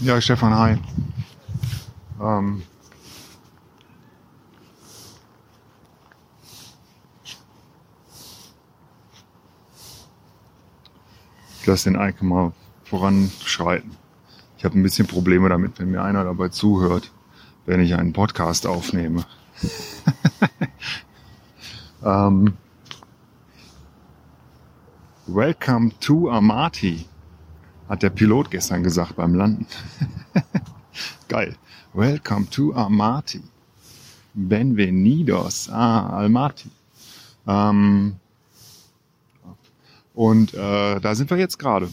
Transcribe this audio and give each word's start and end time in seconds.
Ja, 0.00 0.20
Stefan, 0.20 0.56
hi. 0.56 0.76
Ähm, 2.20 2.62
ich 11.60 11.66
lasse 11.66 11.90
den 11.90 11.98
Eike 11.98 12.24
mal 12.24 12.52
voranschreiten. 12.84 13.90
Ich 14.56 14.64
habe 14.64 14.78
ein 14.78 14.84
bisschen 14.84 15.08
Probleme 15.08 15.48
damit, 15.48 15.80
wenn 15.80 15.90
mir 15.90 16.04
einer 16.04 16.22
dabei 16.22 16.48
zuhört, 16.48 17.10
wenn 17.66 17.80
ich 17.80 17.96
einen 17.96 18.12
Podcast 18.12 18.68
aufnehme. 18.68 19.26
ähm, 22.04 22.56
Welcome 25.26 25.90
to 25.98 26.30
Amati, 26.30 27.04
hat 27.88 28.02
der 28.02 28.10
Pilot 28.10 28.50
gestern 28.50 28.82
gesagt 28.82 29.16
beim 29.16 29.34
Landen. 29.34 29.66
Geil. 31.28 31.56
Welcome 31.94 32.48
to 32.50 32.74
Amati. 32.74 33.40
Benvenidos 34.34 35.68
a 35.70 36.08
Almaty. 36.10 36.68
Ähm, 37.46 38.16
und 40.14 40.52
äh, 40.54 41.00
da 41.00 41.14
sind 41.14 41.30
wir 41.30 41.38
jetzt 41.38 41.58
gerade. 41.58 41.88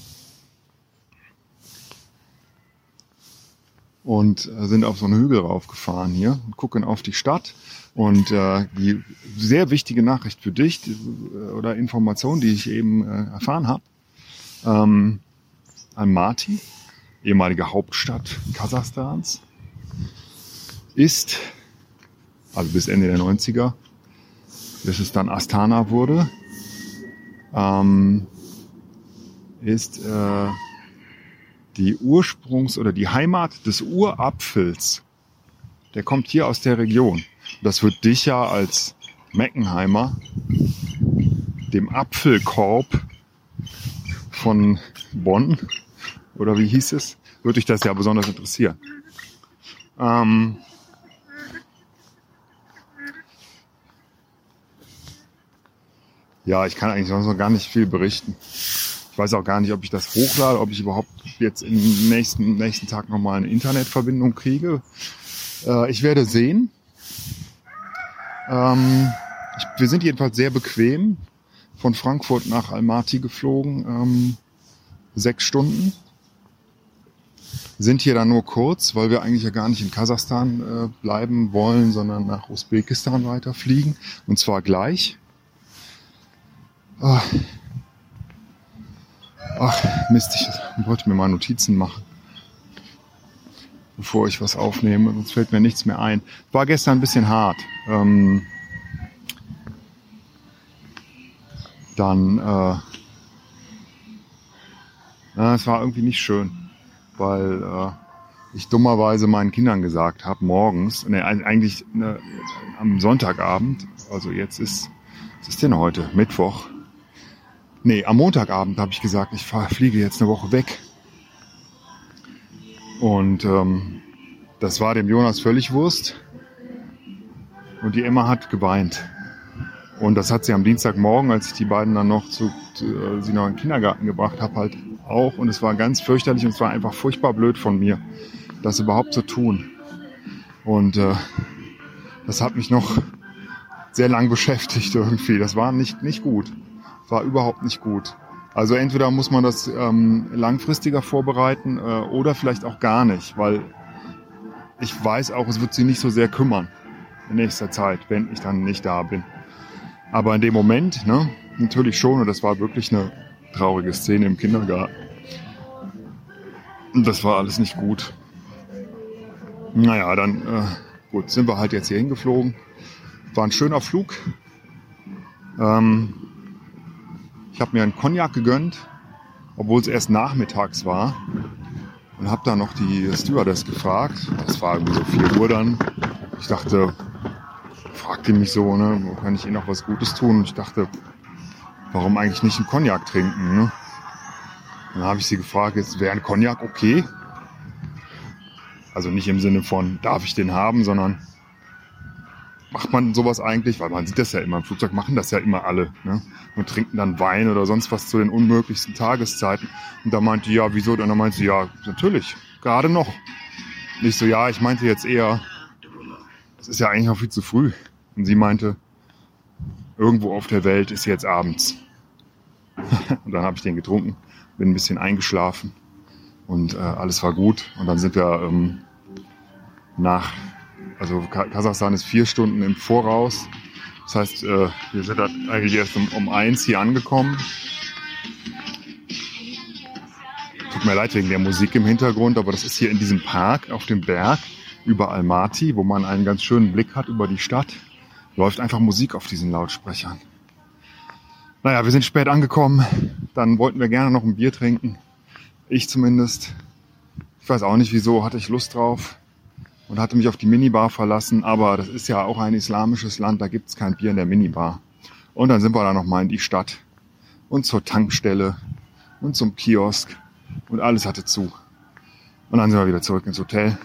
Und 4.03 4.45
äh, 4.47 4.67
sind 4.67 4.83
auf 4.83 4.99
so 4.99 5.05
einen 5.05 5.19
Hügel 5.19 5.39
raufgefahren 5.39 6.11
hier 6.11 6.39
und 6.45 6.57
gucken 6.57 6.83
auf 6.83 7.01
die 7.01 7.13
Stadt. 7.13 7.55
Und 7.95 8.31
äh, 8.31 8.67
die 8.77 9.01
sehr 9.37 9.69
wichtige 9.69 10.03
Nachricht 10.03 10.41
für 10.41 10.51
dich 10.51 10.81
die, 10.81 10.91
äh, 10.91 11.51
oder 11.51 11.75
Information, 11.75 12.41
die 12.41 12.51
ich 12.51 12.69
eben 12.69 13.07
äh, 13.07 13.31
erfahren 13.31 13.67
habe. 13.67 13.81
Ähm, 14.65 15.21
Almaty, 15.95 16.59
ehemalige 17.23 17.71
Hauptstadt 17.71 18.37
Kasachstans, 18.53 19.41
ist, 20.93 21.39
also 22.53 22.71
bis 22.71 22.87
Ende 22.87 23.07
der 23.07 23.17
90er, 23.17 23.73
bis 24.83 24.99
es 24.99 25.11
dann 25.11 25.29
Astana 25.29 25.89
wurde, 25.89 26.29
ähm, 27.53 28.27
ist 29.61 30.03
äh, 30.05 30.47
die 31.77 31.95
Ursprungs- 31.97 32.77
oder 32.77 32.93
die 32.93 33.07
Heimat 33.07 33.65
des 33.65 33.81
Urapfels. 33.81 35.03
Der 35.93 36.03
kommt 36.03 36.27
hier 36.27 36.47
aus 36.47 36.61
der 36.61 36.77
Region. 36.77 37.23
Das 37.61 37.83
wird 37.83 38.03
dich 38.03 38.25
ja 38.25 38.45
als 38.45 38.95
Meckenheimer 39.33 40.17
dem 41.73 41.89
Apfelkorb 41.89 42.85
von 44.29 44.79
Bonn 45.13 45.57
oder 46.35 46.57
wie 46.57 46.67
hieß 46.67 46.93
es, 46.93 47.17
würde 47.43 47.55
dich 47.55 47.65
das 47.65 47.83
ja 47.83 47.93
besonders 47.93 48.27
interessieren. 48.27 48.77
Ähm, 49.99 50.57
ja, 56.45 56.65
ich 56.65 56.75
kann 56.75 56.91
eigentlich 56.91 57.07
sonst 57.07 57.25
noch 57.25 57.37
gar 57.37 57.49
nicht 57.49 57.67
viel 57.67 57.85
berichten. 57.85 58.35
Ich 59.11 59.17
weiß 59.17 59.33
auch 59.33 59.43
gar 59.43 59.61
nicht, 59.61 59.71
ob 59.71 59.83
ich 59.83 59.89
das 59.89 60.13
hochlade, 60.13 60.59
ob 60.59 60.71
ich 60.71 60.81
überhaupt 60.81 61.09
jetzt 61.39 61.63
im 61.63 62.09
nächsten, 62.09 62.55
nächsten 62.55 62.87
Tag 62.87 63.07
nochmal 63.07 63.37
eine 63.37 63.47
Internetverbindung 63.47 64.35
kriege. 64.35 64.81
Äh, 65.65 65.89
ich 65.89 66.03
werde 66.03 66.25
sehen. 66.25 66.69
Ähm, 68.49 69.09
ich, 69.57 69.79
wir 69.79 69.87
sind 69.87 70.03
jedenfalls 70.03 70.35
sehr 70.35 70.49
bequem 70.49 71.17
von 71.77 71.93
Frankfurt 71.93 72.45
nach 72.47 72.71
Almaty 72.71 73.19
geflogen. 73.19 73.85
Ähm, 73.87 74.37
sechs 75.15 75.45
Stunden. 75.45 75.93
Sind 77.77 78.01
hier 78.01 78.13
dann 78.13 78.29
nur 78.29 78.45
kurz, 78.45 78.95
weil 78.95 79.09
wir 79.09 79.21
eigentlich 79.21 79.43
ja 79.43 79.49
gar 79.49 79.67
nicht 79.67 79.81
in 79.81 79.91
Kasachstan 79.91 80.61
äh, 80.61 80.87
bleiben 81.01 81.51
wollen, 81.51 81.91
sondern 81.91 82.25
nach 82.25 82.49
Usbekistan 82.49 83.25
weiterfliegen. 83.25 83.97
Und 84.27 84.39
zwar 84.39 84.61
gleich. 84.61 85.17
Ach, 87.01 87.23
Ach 89.59 90.09
Mist, 90.09 90.35
ich 90.35 90.85
wollte 90.85 91.07
mir 91.07 91.15
mal 91.15 91.29
Notizen 91.29 91.77
machen, 91.77 92.03
bevor 93.95 94.27
ich 94.27 94.41
was 94.41 94.55
aufnehme, 94.55 95.13
sonst 95.13 95.31
fällt 95.31 95.51
mir 95.51 95.61
nichts 95.61 95.85
mehr 95.85 95.99
ein. 95.99 96.21
War 96.51 96.65
gestern 96.65 96.97
ein 96.97 97.01
bisschen 97.01 97.29
hart. 97.29 97.57
Ähm, 97.87 98.45
dann, 101.95 102.39
äh, 102.39 102.75
na, 105.35 105.55
es 105.55 105.65
war 105.65 105.79
irgendwie 105.79 106.01
nicht 106.01 106.19
schön, 106.19 106.64
weil 107.17 107.63
äh, 107.63 107.91
ich 108.55 108.69
dummerweise 108.69 109.27
meinen 109.27 109.51
Kindern 109.51 109.81
gesagt 109.81 110.25
habe, 110.25 110.45
morgens, 110.45 111.07
ne, 111.07 111.25
eigentlich 111.25 111.85
ne, 111.93 112.19
am 112.79 112.99
Sonntagabend, 112.99 113.85
also 114.11 114.31
jetzt 114.31 114.59
ist, 114.59 114.89
was 115.39 115.49
ist 115.49 115.63
denn 115.63 115.77
heute? 115.77 116.09
Mittwoch. 116.13 116.67
Nee, 117.83 118.05
am 118.05 118.17
Montagabend 118.17 118.79
habe 118.79 118.91
ich 118.91 119.01
gesagt, 119.01 119.33
ich 119.33 119.45
fahr, 119.45 119.69
fliege 119.69 119.99
jetzt 119.99 120.21
eine 120.21 120.29
Woche 120.29 120.51
weg. 120.51 120.79
Und 123.01 123.43
ähm, 123.45 124.01
das 124.59 124.79
war 124.79 124.95
dem 124.95 125.07
Jonas 125.07 125.39
völlig 125.39 125.71
Wurst. 125.73 126.15
Und 127.83 127.93
die 127.95 128.03
Emma 128.03 128.27
hat 128.27 128.49
geweint. 128.49 129.07
Und 129.99 130.15
das 130.15 130.31
hat 130.31 130.45
sie 130.45 130.53
am 130.53 130.63
Dienstagmorgen, 130.63 131.31
als 131.31 131.47
ich 131.47 131.53
die 131.53 131.65
beiden 131.65 131.93
dann 131.93 132.07
noch 132.07 132.27
zu, 132.29 132.51
zu 132.73 132.85
äh, 132.85 133.21
sie 133.21 133.33
noch 133.33 133.47
in 133.47 133.53
den 133.53 133.59
Kindergarten 133.59 134.05
gebracht 134.05 134.41
habe, 134.41 134.55
halt 134.55 134.77
auch. 135.07 135.37
Und 135.37 135.47
es 135.49 135.61
war 135.61 135.75
ganz 135.75 136.01
fürchterlich 136.01 136.45
und 136.45 136.51
es 136.51 136.59
war 136.59 136.69
einfach 136.69 136.93
furchtbar 136.93 137.33
blöd 137.33 137.57
von 137.57 137.79
mir, 137.79 137.99
das 138.61 138.79
überhaupt 138.79 139.13
zu 139.13 139.21
tun. 139.21 139.71
Und 140.63 140.97
äh, 140.97 141.13
das 142.27 142.41
hat 142.41 142.55
mich 142.55 142.69
noch 142.69 142.97
sehr 143.91 144.09
lang 144.09 144.29
beschäftigt 144.29 144.95
irgendwie. 144.95 145.37
Das 145.37 145.55
war 145.55 145.71
nicht, 145.71 146.03
nicht 146.03 146.23
gut 146.23 146.51
war 147.09 147.23
überhaupt 147.23 147.63
nicht 147.63 147.81
gut. 147.81 148.15
Also 148.53 148.75
entweder 148.75 149.11
muss 149.11 149.31
man 149.31 149.43
das 149.43 149.67
ähm, 149.67 150.27
langfristiger 150.31 151.01
vorbereiten 151.01 151.77
äh, 151.77 151.81
oder 151.81 152.35
vielleicht 152.35 152.63
auch 152.63 152.79
gar 152.79 153.05
nicht, 153.05 153.37
weil 153.37 153.61
ich 154.79 155.03
weiß 155.03 155.31
auch, 155.31 155.47
es 155.47 155.59
wird 155.61 155.73
sie 155.73 155.83
nicht 155.83 155.99
so 155.99 156.09
sehr 156.09 156.27
kümmern 156.27 156.69
in 157.29 157.35
nächster 157.37 157.71
Zeit, 157.71 157.99
wenn 158.09 158.31
ich 158.31 158.39
dann 158.39 158.63
nicht 158.63 158.85
da 158.85 159.03
bin. 159.03 159.23
Aber 160.11 160.35
in 160.35 160.41
dem 160.41 160.53
Moment, 160.53 161.05
ne, 161.05 161.29
natürlich 161.57 161.99
schon, 161.99 162.21
und 162.21 162.27
das 162.27 162.43
war 162.43 162.59
wirklich 162.59 162.93
eine 162.93 163.11
traurige 163.55 163.93
Szene 163.93 164.25
im 164.25 164.37
Kindergarten. 164.37 164.93
Das 166.93 167.23
war 167.23 167.37
alles 167.37 167.59
nicht 167.59 167.77
gut. 167.77 168.13
Naja, 169.73 170.15
dann 170.15 170.41
äh, 170.41 170.63
gut, 171.11 171.29
sind 171.29 171.47
wir 171.47 171.57
halt 171.57 171.73
jetzt 171.73 171.87
hier 171.87 171.97
hingeflogen. 171.97 172.55
War 173.33 173.45
ein 173.45 173.51
schöner 173.51 173.81
Flug. 173.81 174.13
Ähm, 175.59 176.13
ich 177.51 177.61
habe 177.61 177.71
mir 177.73 177.83
einen 177.83 177.95
Cognac 177.95 178.33
gegönnt, 178.33 178.87
obwohl 179.57 179.81
es 179.81 179.87
erst 179.87 180.09
nachmittags 180.09 180.85
war. 180.85 181.15
Und 182.17 182.31
habe 182.31 182.41
dann 182.45 182.59
noch 182.59 182.73
die 182.73 183.11
Stewardess 183.13 183.65
gefragt. 183.65 184.31
Das 184.47 184.61
war 184.61 184.75
irgendwie 184.75 184.93
so 184.93 185.03
4 185.03 185.37
Uhr 185.37 185.49
dann. 185.49 185.77
Ich 186.39 186.47
dachte, 186.47 186.93
fragte 187.93 188.31
mich 188.31 188.53
so, 188.53 188.77
ne, 188.77 189.17
kann 189.21 189.35
ich 189.35 189.43
Ihnen 189.43 189.55
noch 189.55 189.67
was 189.67 189.85
Gutes 189.85 190.13
tun? 190.13 190.37
Und 190.37 190.43
ich 190.45 190.53
dachte, 190.53 190.87
warum 191.95 192.17
eigentlich 192.17 192.43
nicht 192.43 192.57
einen 192.57 192.67
Cognac 192.67 193.05
trinken? 193.05 193.55
Ne? 193.55 193.71
Dann 194.93 195.03
habe 195.03 195.19
ich 195.19 195.25
sie 195.25 195.37
gefragt, 195.37 195.77
jetzt 195.77 195.99
wäre 195.99 196.11
ein 196.11 196.21
Cognac 196.21 196.61
okay? 196.61 197.03
Also 198.93 199.09
nicht 199.09 199.27
im 199.27 199.39
Sinne 199.39 199.63
von, 199.63 199.99
darf 200.01 200.23
ich 200.25 200.35
den 200.35 200.51
haben, 200.51 200.83
sondern 200.83 201.25
macht 202.71 202.91
man 202.91 203.13
sowas 203.13 203.39
eigentlich? 203.39 203.79
Weil 203.79 203.89
man 203.89 204.05
sieht 204.05 204.19
das 204.19 204.33
ja 204.33 204.41
immer, 204.41 204.57
im 204.57 204.63
Flugzeug 204.63 204.91
machen 204.91 205.15
das 205.15 205.31
ja 205.31 205.39
immer 205.39 205.63
alle. 205.63 205.93
Ne? 206.03 206.21
Und 206.57 206.67
trinken 206.67 206.97
dann 206.97 207.19
Wein 207.19 207.49
oder 207.49 207.65
sonst 207.65 207.91
was 207.91 208.07
zu 208.07 208.17
den 208.17 208.29
unmöglichsten 208.29 208.93
Tageszeiten. 208.93 209.69
Und 210.03 210.13
da 210.13 210.19
meinte 210.19 210.51
ja, 210.51 210.73
wieso? 210.73 210.91
Und 210.91 210.99
dann 210.99 211.17
meinte 211.17 211.37
sie, 211.37 211.45
ja, 211.45 211.69
natürlich, 211.85 212.35
gerade 212.61 212.89
noch. 212.89 213.11
Nicht 214.01 214.17
so, 214.17 214.25
ja, 214.25 214.49
ich 214.49 214.59
meinte 214.59 214.85
jetzt 214.85 215.05
eher, 215.05 215.39
es 216.59 216.67
ist 216.67 216.79
ja 216.79 216.89
eigentlich 216.89 217.07
noch 217.07 217.17
viel 217.17 217.29
zu 217.29 217.41
früh. 217.41 217.71
Und 218.17 218.25
sie 218.25 218.35
meinte, 218.35 218.75
irgendwo 219.97 220.35
auf 220.35 220.47
der 220.47 220.65
Welt 220.65 220.91
ist 220.91 221.05
jetzt 221.05 221.25
abends. 221.25 221.77
und 223.25 223.31
dann 223.31 223.43
habe 223.43 223.57
ich 223.57 223.63
den 223.63 223.75
getrunken, 223.75 224.15
bin 224.57 224.69
ein 224.69 224.73
bisschen 224.73 224.97
eingeschlafen 224.97 225.73
und 226.47 226.73
äh, 226.73 226.77
alles 226.77 227.23
war 227.23 227.33
gut. 227.33 227.65
Und 227.79 227.87
dann 227.87 227.97
sind 227.97 228.15
wir 228.15 228.41
ähm, 228.43 228.81
nach 229.97 230.31
also 230.99 231.21
Kasachstan 231.29 231.93
ist 231.93 232.03
vier 232.03 232.25
Stunden 232.25 232.61
im 232.61 232.75
Voraus. 232.75 233.47
Das 234.05 234.15
heißt, 234.15 234.43
äh, 234.43 234.69
wir 234.93 235.03
sind 235.03 235.19
eigentlich 235.19 235.75
erst 235.75 235.95
um, 235.95 236.07
um 236.15 236.29
eins 236.29 236.65
hier 236.65 236.79
angekommen. 236.79 237.37
Tut 240.71 240.85
mir 240.85 240.93
leid 240.93 241.15
wegen 241.15 241.29
der 241.29 241.39
Musik 241.39 241.75
im 241.75 241.85
Hintergrund, 241.85 242.37
aber 242.37 242.51
das 242.51 242.63
ist 242.63 242.77
hier 242.77 242.91
in 242.91 242.99
diesem 242.99 243.21
Park 243.23 243.71
auf 243.71 243.85
dem 243.85 244.01
Berg 244.01 244.39
über 244.85 245.11
Almaty, 245.11 245.75
wo 245.75 245.83
man 245.83 246.05
einen 246.05 246.25
ganz 246.25 246.43
schönen 246.43 246.71
Blick 246.71 246.95
hat 246.95 247.07
über 247.07 247.27
die 247.27 247.39
Stadt. 247.39 247.67
Läuft 248.35 248.59
einfach 248.59 248.79
Musik 248.79 249.15
auf 249.15 249.27
diesen 249.27 249.51
Lautsprechern. 249.51 250.19
Naja, 251.65 251.83
wir 251.83 251.89
sind 251.89 252.05
spät 252.05 252.27
angekommen. 252.27 252.85
Dann 253.33 253.57
wollten 253.57 253.79
wir 253.79 253.89
gerne 253.89 254.11
noch 254.11 254.21
ein 254.21 254.35
Bier 254.35 254.51
trinken. 254.51 254.99
Ich 255.67 255.89
zumindest. 255.89 256.53
Ich 257.41 257.49
weiß 257.49 257.63
auch 257.63 257.75
nicht 257.75 257.91
wieso, 257.91 258.23
hatte 258.23 258.37
ich 258.37 258.49
Lust 258.49 258.75
drauf 258.75 259.17
und 259.87 259.97
hatte 259.97 260.15
mich 260.15 260.27
auf 260.27 260.37
die 260.37 260.45
Minibar 260.45 260.91
verlassen, 260.91 261.43
aber 261.43 261.75
das 261.75 261.87
ist 261.87 262.07
ja 262.07 262.23
auch 262.23 262.37
ein 262.37 262.53
islamisches 262.53 263.17
Land, 263.17 263.41
da 263.41 263.47
gibt's 263.47 263.75
kein 263.75 263.95
Bier 263.95 264.11
in 264.11 264.15
der 264.15 264.27
Minibar. 264.27 264.79
Und 265.33 265.49
dann 265.49 265.59
sind 265.59 265.73
wir 265.73 265.81
da 265.81 265.91
nochmal 265.91 266.21
in 266.21 266.29
die 266.29 266.37
Stadt 266.37 266.77
und 267.49 267.65
zur 267.65 267.83
Tankstelle 267.83 268.57
und 269.19 269.35
zum 269.35 269.55
Kiosk 269.55 270.15
und 270.69 270.81
alles 270.81 271.07
hatte 271.07 271.25
zu. 271.25 271.51
Und 272.51 272.59
dann 272.59 272.69
sind 272.69 272.79
wir 272.79 272.85
wieder 272.85 273.01
zurück 273.01 273.25
ins 273.25 273.39
Hotel 273.39 273.75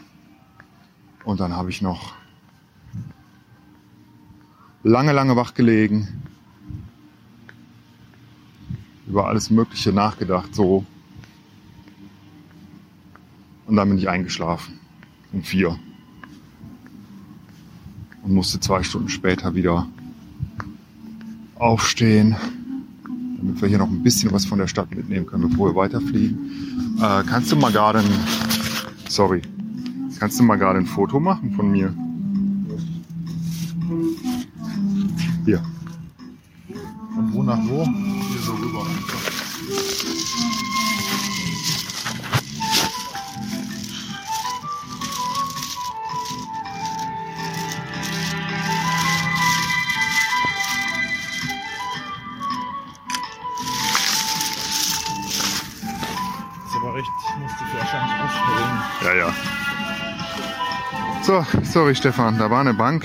und 1.25 1.41
dann 1.41 1.57
habe 1.57 1.71
ich 1.71 1.81
noch 1.81 2.13
lange, 4.83 5.13
lange 5.13 5.35
wach 5.35 5.55
gelegen, 5.55 6.30
über 9.11 9.27
alles 9.27 9.51
Mögliche 9.51 9.93
nachgedacht, 9.93 10.55
so. 10.55 10.85
Und 13.67 13.77
dann 13.77 13.89
bin 13.89 13.99
ich 13.99 14.09
eingeschlafen. 14.09 14.79
Um 15.33 15.43
vier. 15.43 15.77
Und 18.23 18.35
musste 18.35 18.61
zwei 18.61 18.85
Stunden 18.85 19.09
später 19.09 19.55
wieder 19.55 19.89
aufstehen, 21.57 22.37
damit 23.39 23.61
wir 23.61 23.69
hier 23.69 23.79
noch 23.79 23.91
ein 23.91 24.03
bisschen 24.03 24.33
was 24.33 24.45
von 24.45 24.59
der 24.59 24.69
Stadt 24.69 24.95
mitnehmen 24.95 25.27
können, 25.27 25.49
bevor 25.51 25.71
wir 25.71 25.75
weiterfliegen. 25.75 26.97
Äh, 26.99 27.25
kannst 27.25 27.51
du 27.51 27.57
mal 27.57 27.73
gerade 27.73 27.99
ein, 27.99 28.11
sorry, 29.09 29.43
kannst 30.21 30.39
du 30.39 30.45
mal 30.45 30.57
gerade 30.57 30.79
ein 30.79 30.87
Foto 30.87 31.19
machen 31.19 31.53
von 31.55 31.71
mir? 31.71 31.93
Hier. 35.45 35.63
Und 37.17 37.33
wo 37.33 37.43
nach 37.43 37.59
wo? 37.69 37.85
So 38.51 38.57
rüber. 38.57 38.85
Aber 56.75 56.95
recht, 56.95 57.09
wahrscheinlich 57.79 58.21
aufstellen. 58.21 58.83
Ja, 59.05 59.15
ja. 59.15 59.35
So, 61.23 61.47
sorry 61.63 61.95
Stefan, 61.95 62.37
da 62.39 62.51
war 62.51 62.61
eine 62.61 62.75
Bank. 62.75 63.05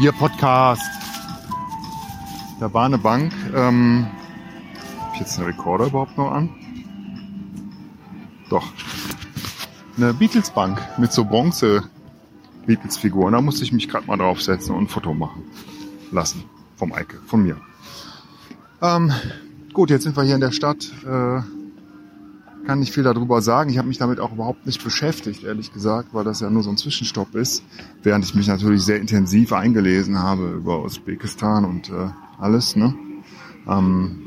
Hier 0.00 0.10
Podcast. 0.10 1.01
Da 2.62 2.72
war 2.72 2.86
eine 2.86 2.98
Bank. 2.98 3.32
Ähm, 3.56 4.06
hab 5.00 5.14
ich 5.14 5.20
jetzt 5.20 5.36
einen 5.36 5.48
Rekorder 5.48 5.86
überhaupt 5.86 6.16
noch 6.16 6.30
an? 6.30 6.48
Doch. 8.50 8.68
Eine 9.96 10.14
Beatles-Bank 10.14 10.80
mit 10.96 11.12
so 11.12 11.24
Bronze-Beatles-Figuren. 11.24 13.32
Da 13.32 13.40
musste 13.40 13.64
ich 13.64 13.72
mich 13.72 13.88
gerade 13.88 14.06
mal 14.06 14.16
draufsetzen 14.16 14.76
und 14.76 14.84
ein 14.84 14.88
Foto 14.88 15.12
machen 15.12 15.42
lassen. 16.12 16.44
Vom 16.76 16.92
Eike, 16.92 17.18
von 17.26 17.42
mir. 17.42 17.56
Ähm, 18.80 19.12
gut, 19.72 19.90
jetzt 19.90 20.04
sind 20.04 20.16
wir 20.16 20.22
hier 20.22 20.36
in 20.36 20.40
der 20.40 20.52
Stadt. 20.52 20.88
Äh, 21.04 21.40
kann 22.66 22.78
nicht 22.78 22.92
viel 22.92 23.02
darüber 23.02 23.42
sagen. 23.42 23.70
Ich 23.70 23.78
habe 23.78 23.88
mich 23.88 23.98
damit 23.98 24.20
auch 24.20 24.32
überhaupt 24.32 24.66
nicht 24.66 24.82
beschäftigt, 24.82 25.44
ehrlich 25.44 25.72
gesagt, 25.72 26.08
weil 26.12 26.24
das 26.24 26.40
ja 26.40 26.50
nur 26.50 26.62
so 26.62 26.70
ein 26.70 26.76
Zwischenstopp 26.76 27.34
ist. 27.34 27.62
Während 28.02 28.24
ich 28.24 28.34
mich 28.34 28.48
natürlich 28.48 28.82
sehr 28.82 29.00
intensiv 29.00 29.52
eingelesen 29.52 30.18
habe 30.18 30.50
über 30.50 30.84
Usbekistan 30.84 31.64
und 31.64 31.90
äh, 31.90 32.08
alles. 32.38 32.76
Ne? 32.76 32.94
Ähm, 33.68 34.22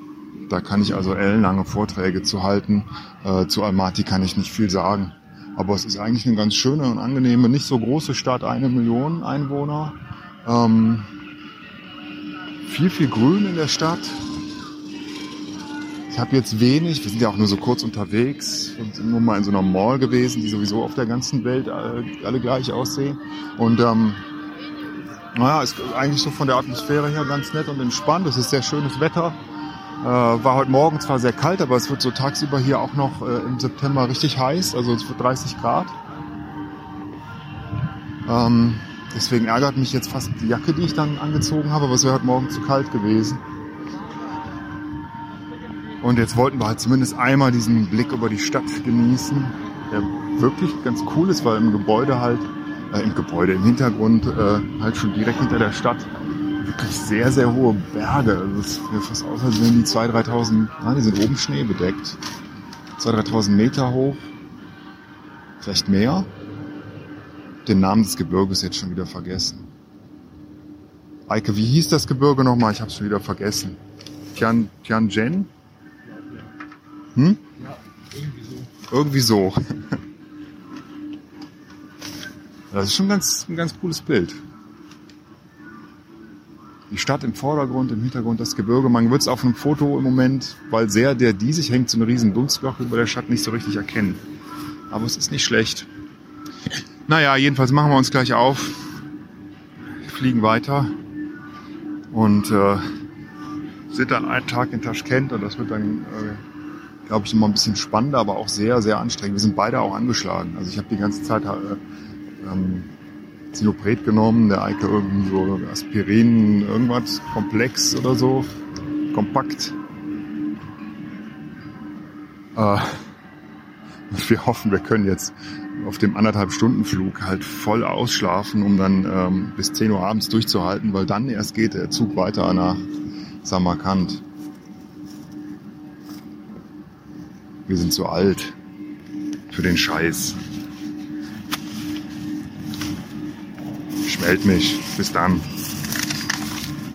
da 0.49 0.61
kann 0.61 0.81
ich 0.81 0.93
also 0.93 1.13
ellenlange 1.13 1.65
Vorträge 1.65 2.21
zu 2.21 2.43
halten. 2.43 2.85
Äh, 3.23 3.47
zu 3.47 3.63
Almaty 3.63 4.03
kann 4.03 4.23
ich 4.23 4.38
nicht 4.38 4.51
viel 4.51 4.69
sagen. 4.69 5.11
Aber 5.57 5.73
es 5.73 5.85
ist 5.85 5.97
eigentlich 5.97 6.25
eine 6.27 6.35
ganz 6.35 6.55
schöne 6.55 6.83
und 6.83 6.99
angenehme, 6.99 7.47
nicht 7.47 7.65
so 7.65 7.79
große 7.79 8.13
Stadt, 8.13 8.43
eine 8.43 8.69
Million 8.69 9.23
Einwohner. 9.23 9.93
Ähm, 10.47 11.03
viel, 12.67 12.89
viel 12.89 13.07
Grün 13.07 13.45
in 13.45 13.55
der 13.55 13.69
Stadt. 13.69 13.99
Ich 16.15 16.21
habe 16.21 16.33
jetzt 16.33 16.62
wenig, 16.62 17.03
wir 17.03 17.12
sind 17.12 17.21
ja 17.21 17.27
auch 17.27 17.35
nur 17.35 17.47
so 17.47 17.57
kurz 17.57 17.83
unterwegs 17.83 18.71
und 18.79 18.95
sind 18.95 19.12
nur 19.12 19.19
mal 19.19 19.38
in 19.38 19.44
so 19.44 19.51
einer 19.51 19.62
Mall 19.62 20.00
gewesen, 20.00 20.41
die 20.41 20.47
sowieso 20.47 20.81
auf 20.81 20.95
der 20.95 21.06
ganzen 21.06 21.44
Welt 21.44 21.67
alle, 21.67 22.39
gleich 22.39 22.71
aussehen. 22.71 23.19
Und 23.57 23.81
ähm, 23.81 24.13
naja, 25.38 25.62
ist 25.62 25.75
eigentlich 25.94 26.21
so 26.21 26.31
von 26.31 26.47
der 26.47 26.56
Atmosphäre 26.56 27.09
her 27.09 27.25
ganz 27.25 27.53
nett 27.53 27.67
und 27.67 27.81
entspannt. 27.81 28.25
Es 28.27 28.38
ist 28.38 28.50
sehr 28.50 28.63
schönes 28.63 28.97
Wetter. 29.01 29.33
Äh, 30.03 30.06
war 30.06 30.56
heute 30.56 30.71
Morgen 30.71 31.01
zwar 31.01 31.19
sehr 31.19 31.33
kalt, 31.33 31.62
aber 31.62 31.75
es 31.75 31.89
wird 31.89 32.01
so 32.01 32.12
tagsüber 32.12 32.59
hier 32.59 32.79
auch 32.79 32.94
noch 32.94 33.21
äh, 33.21 33.41
im 33.45 33.59
September 33.59 34.07
richtig 34.07 34.39
heiß. 34.39 34.73
Also 34.73 34.94
es 34.94 35.06
wird 35.09 35.19
30 35.19 35.59
Grad. 35.59 35.88
Ähm, 38.29 38.75
deswegen 39.13 39.47
ärgert 39.47 39.75
mich 39.75 39.91
jetzt 39.91 40.09
fast 40.09 40.29
die 40.39 40.47
Jacke, 40.47 40.71
die 40.71 40.83
ich 40.83 40.94
dann 40.94 41.17
angezogen 41.17 41.71
habe, 41.71 41.83
aber 41.83 41.95
es 41.95 42.06
wäre 42.06 42.13
heute 42.13 42.25
Morgen 42.25 42.50
zu 42.50 42.62
kalt 42.62 42.89
gewesen. 42.94 43.38
Und 46.05 46.19
jetzt 46.19 46.37
wollten 46.37 46.59
wir 46.59 46.67
halt 46.67 46.79
zumindest 46.79 47.17
einmal 47.17 47.51
diesen 47.51 47.87
Blick 47.87 48.11
über 48.11 48.29
die 48.29 48.37
Stadt 48.37 48.61
genießen, 48.85 49.43
der 49.91 50.03
wirklich 50.39 50.69
ganz 50.83 51.01
cool 51.15 51.31
ist, 51.31 51.43
weil 51.43 51.57
im 51.57 51.71
Gebäude 51.71 52.21
halt, 52.21 52.37
äh, 52.93 53.01
im 53.01 53.15
Gebäude, 53.15 53.53
im 53.53 53.63
Hintergrund 53.63 54.23
äh, 54.27 54.81
halt 54.83 54.95
schon 54.95 55.15
direkt 55.15 55.39
hinter 55.39 55.57
der 55.57 55.71
Stadt 55.71 55.97
wirklich 56.63 56.91
sehr, 56.91 57.31
sehr 57.31 57.51
hohe 57.51 57.73
Berge. 57.91 58.37
Also 58.37 58.59
es 58.59 58.75
sieht 58.75 58.91
mir 58.91 59.01
fast 59.01 59.25
aus, 59.25 59.43
als 59.43 59.59
wären 59.59 59.79
die 59.79 59.83
2.000, 59.83 60.27
3.000, 60.27 60.67
nein, 60.83 60.95
die 60.95 61.01
sind 61.01 61.23
oben 61.23 61.35
schneebedeckt. 61.35 62.17
2.000, 62.99 63.31
3.000 63.31 63.49
Meter 63.49 63.91
hoch. 63.91 64.15
Vielleicht 65.59 65.89
mehr. 65.89 66.23
Den 67.67 67.79
Namen 67.79 68.03
des 68.03 68.15
Gebirges 68.15 68.61
jetzt 68.61 68.77
schon 68.77 68.91
wieder 68.91 69.07
vergessen. 69.07 69.67
Eike, 71.27 71.57
wie 71.57 71.65
hieß 71.65 71.89
das 71.89 72.05
Gebirge 72.05 72.43
nochmal? 72.43 72.73
Ich 72.73 72.81
habe 72.81 72.91
schon 72.91 73.07
wieder 73.07 73.19
vergessen. 73.19 73.75
Tian, 74.35 74.69
Tianjin? 74.83 75.47
Hm? 77.15 77.38
Ja, 77.63 77.77
irgendwie 78.13 78.44
so. 78.44 78.95
Irgendwie 78.95 79.19
so. 79.19 79.53
Das 82.73 82.85
ist 82.85 82.95
schon 82.95 83.07
ganz, 83.07 83.45
ein 83.47 83.56
ganz 83.56 83.73
cooles 83.79 84.01
Bild. 84.01 84.35
Die 86.91 86.97
Stadt 86.97 87.23
im 87.23 87.33
Vordergrund, 87.33 87.91
im 87.91 88.01
Hintergrund 88.01 88.39
das 88.39 88.56
Gebirge. 88.56 88.89
Man 88.89 89.09
wird 89.12 89.21
es 89.21 89.27
auf 89.27 89.44
einem 89.44 89.56
Foto 89.56 89.97
im 89.97 90.03
Moment, 90.03 90.57
weil 90.69 90.89
sehr 90.89 91.15
der 91.15 91.33
diesig 91.33 91.72
hängt, 91.72 91.89
so 91.89 91.98
eine 91.98 92.05
riesen 92.07 92.34
Dunstglocke 92.34 92.84
über 92.84 92.98
der 92.98 93.05
Stadt 93.05 93.29
nicht 93.29 93.43
so 93.43 93.51
richtig 93.51 93.77
erkennen. 93.77 94.15
Aber 94.91 95.05
es 95.05 95.15
ist 95.17 95.31
nicht 95.31 95.43
schlecht. 95.43 95.88
Naja, 97.07 97.36
jedenfalls 97.38 97.72
machen 97.72 97.91
wir 97.91 97.98
uns 97.98 98.12
gleich 98.12 98.34
auf, 98.34 98.69
fliegen 100.07 100.41
weiter 100.41 100.88
und 102.12 102.50
äh, 102.51 102.77
sind 103.89 104.12
dann 104.12 104.25
einen 104.25 104.48
Tag 104.48 104.74
in 104.74 104.81
Taschkent 104.81 105.31
und 105.31 105.41
das 105.41 105.57
wird 105.57 105.72
dann, 105.72 106.01
äh, 106.01 106.36
glaube 107.07 107.25
ich, 107.25 107.33
immer 107.33 107.47
ein 107.47 107.53
bisschen 107.53 107.75
spannender, 107.75 108.19
aber 108.19 108.38
auch 108.38 108.47
sehr, 108.47 108.81
sehr 108.81 109.00
anstrengend. 109.00 109.35
Wir 109.35 109.41
sind 109.41 109.55
beide 109.55 109.79
auch 109.81 109.93
angeschlagen. 109.93 110.55
Also 110.57 110.69
ich 110.69 110.77
habe 110.77 110.88
die 110.89 110.97
ganze 110.97 111.24
Zeit 111.24 111.43
äh, 111.43 111.47
ähm, 112.51 112.83
Sinopret 113.51 114.03
genommen, 114.05 114.50
der 114.50 114.63
Eike 114.63 114.88
irgendwie 114.88 115.29
so 115.29 115.59
Aspirin, 115.71 116.67
irgendwas, 116.67 117.21
Komplex 117.33 117.95
oder 117.95 118.15
so, 118.15 118.43
kompakt. 119.13 119.74
Äh, 122.57 122.77
wir 124.27 124.45
hoffen, 124.45 124.71
wir 124.71 124.79
können 124.79 125.05
jetzt 125.05 125.33
auf 125.88 125.97
dem 125.97 126.17
anderthalb 126.17 126.51
Stunden 126.51 126.85
Flug 126.85 127.21
halt 127.21 127.43
voll 127.43 127.83
ausschlafen, 127.83 128.63
um 128.63 128.77
dann 128.77 129.05
ähm, 129.05 129.53
bis 129.55 129.74
10 129.74 129.91
Uhr 129.91 130.01
abends 130.01 130.29
durchzuhalten, 130.29 130.93
weil 130.93 131.05
dann 131.05 131.29
erst 131.29 131.53
geht 131.53 131.74
der 131.74 131.89
Zug 131.89 132.15
weiter 132.15 132.53
nach 132.53 132.77
Samarkand. 133.43 134.24
Wir 137.67 137.77
sind 137.77 137.93
zu 137.93 138.05
alt 138.05 138.53
für 139.51 139.63
den 139.63 139.77
Scheiß. 139.77 140.36
Schmellt 144.07 144.45
mich. 144.45 144.79
Bis 144.98 145.12
dann. 145.12 145.41